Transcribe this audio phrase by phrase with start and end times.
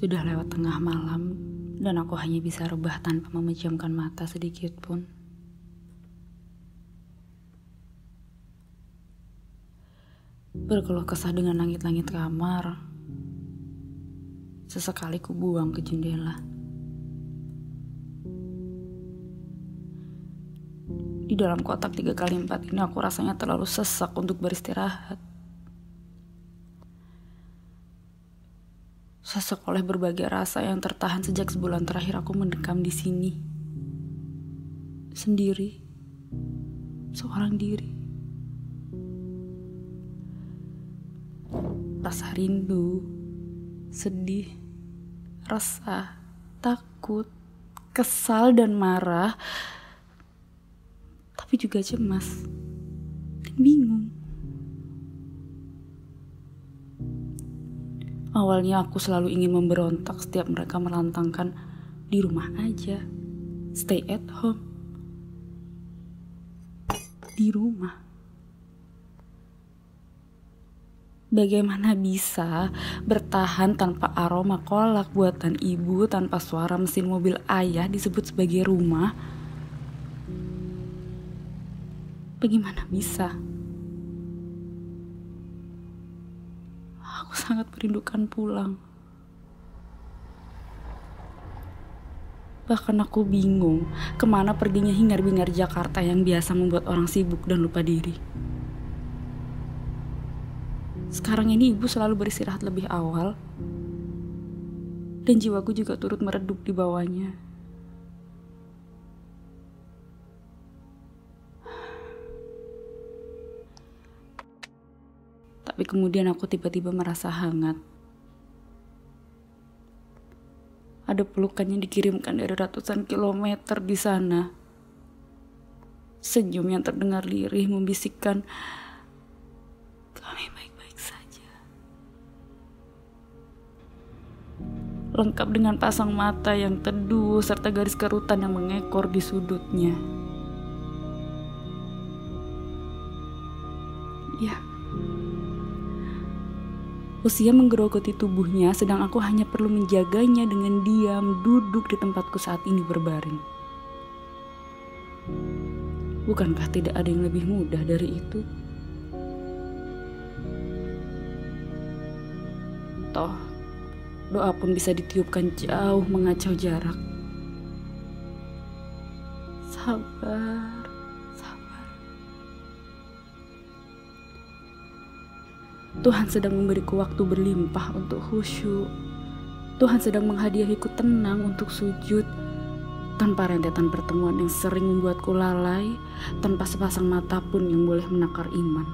[0.00, 1.36] Sudah lewat tengah malam
[1.76, 5.04] dan aku hanya bisa rebah tanpa memejamkan mata sedikit pun.
[10.56, 12.80] Berkeluh kesah dengan langit-langit kamar.
[14.72, 16.40] Sesekali ku buang ke jendela.
[21.28, 25.20] Di dalam kotak tiga kali empat ini aku rasanya terlalu sesak untuk beristirahat.
[29.20, 33.32] Sesak oleh berbagai rasa yang tertahan sejak sebulan terakhir aku mendekam di sini.
[35.12, 35.76] Sendiri.
[37.12, 37.90] Seorang diri.
[42.00, 43.04] Rasa rindu,
[43.92, 44.48] sedih,
[45.44, 46.16] resah,
[46.64, 47.28] takut,
[47.92, 49.36] kesal dan marah,
[51.36, 52.46] tapi juga cemas
[53.42, 54.19] dan bingung.
[58.40, 61.52] Awalnya aku selalu ingin memberontak setiap mereka melantangkan
[62.08, 62.96] di rumah aja.
[63.76, 64.64] Stay at home.
[67.36, 68.00] Di rumah.
[71.28, 72.72] Bagaimana bisa
[73.04, 79.12] bertahan tanpa aroma kolak buatan ibu, tanpa suara mesin mobil ayah disebut sebagai rumah?
[82.40, 83.36] Bagaimana bisa?
[87.20, 88.80] Aku sangat merindukan pulang.
[92.64, 93.84] Bahkan aku bingung
[94.16, 98.14] ke mana perginya hingar-bingar Jakarta yang biasa membuat orang sibuk dan lupa diri.
[101.10, 103.34] Sekarang ini ibu selalu beristirahat lebih awal,
[105.26, 107.49] dan jiwaku juga turut meredup di bawahnya.
[115.80, 117.72] Tapi kemudian aku tiba-tiba merasa hangat.
[121.08, 124.52] Ada pelukan yang dikirimkan dari ratusan kilometer di sana.
[126.20, 128.44] Senyum yang terdengar lirih membisikkan,
[130.20, 131.48] kami baik-baik saja.
[135.16, 139.96] Lengkap dengan pasang mata yang teduh serta garis kerutan yang mengekor di sudutnya.
[144.44, 144.60] Ya,
[147.20, 152.80] Usia menggerogoti tubuhnya, sedang aku hanya perlu menjaganya dengan diam duduk di tempatku saat ini
[152.80, 153.36] berbaring.
[156.24, 158.40] Bukankah tidak ada yang lebih mudah dari itu?
[163.12, 163.36] Toh,
[164.32, 166.96] doa pun bisa ditiupkan jauh mengacau jarak.
[169.68, 170.79] Sabar.
[176.00, 178.88] Tuhan sedang memberiku waktu berlimpah untuk khusyuk.
[179.76, 182.24] Tuhan sedang menghadiahiku tenang untuk sujud
[183.20, 185.92] tanpa rentetan pertemuan yang sering membuatku lalai,
[186.40, 188.88] tanpa sepasang mata pun yang boleh menakar iman.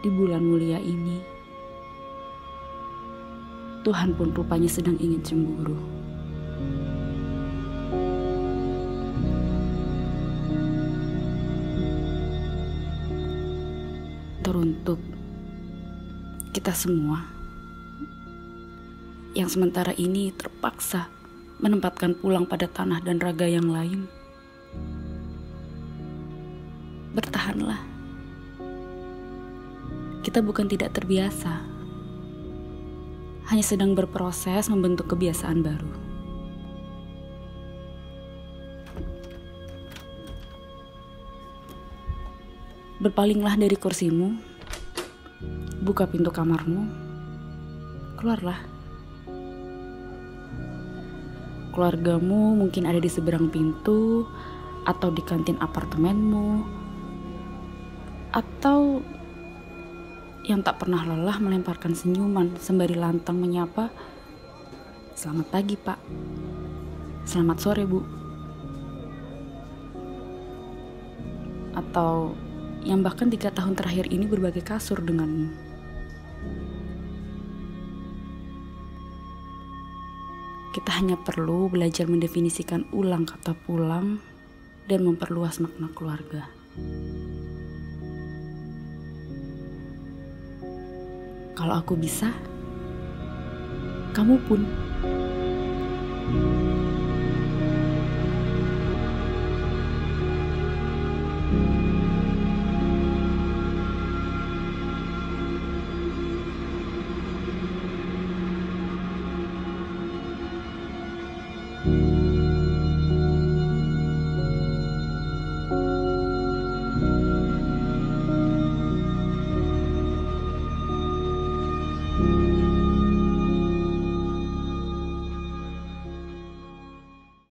[0.00, 1.20] Di bulan mulia ini,
[3.84, 6.03] Tuhan pun rupanya sedang ingin cemburu.
[14.64, 14.96] Teruntuk
[16.56, 17.28] kita semua
[19.36, 21.12] yang sementara ini terpaksa
[21.60, 24.08] menempatkan pulang pada tanah dan raga yang lain.
[27.12, 27.76] Bertahanlah.
[30.24, 31.60] Kita bukan tidak terbiasa,
[33.52, 35.92] hanya sedang berproses membentuk kebiasaan baru.
[43.04, 44.53] Berpalinglah dari kursimu,
[45.84, 46.88] buka pintu kamarmu,
[48.16, 48.60] keluarlah.
[51.74, 54.24] Keluargamu mungkin ada di seberang pintu,
[54.84, 56.62] atau di kantin apartemenmu,
[58.36, 59.00] atau
[60.44, 63.88] yang tak pernah lelah melemparkan senyuman sembari lantang menyapa,
[65.16, 65.98] "Selamat pagi, Pak.
[67.24, 68.04] Selamat sore, Bu."
[71.72, 72.36] Atau
[72.84, 75.48] yang bahkan tiga tahun terakhir ini berbagai kasur denganmu.
[80.76, 84.20] Kita hanya perlu belajar mendefinisikan ulang kata pulang
[84.84, 86.44] dan memperluas makna keluarga.
[91.54, 92.28] Kalau aku bisa,
[94.12, 94.60] kamu pun.
[96.24, 96.83] thank you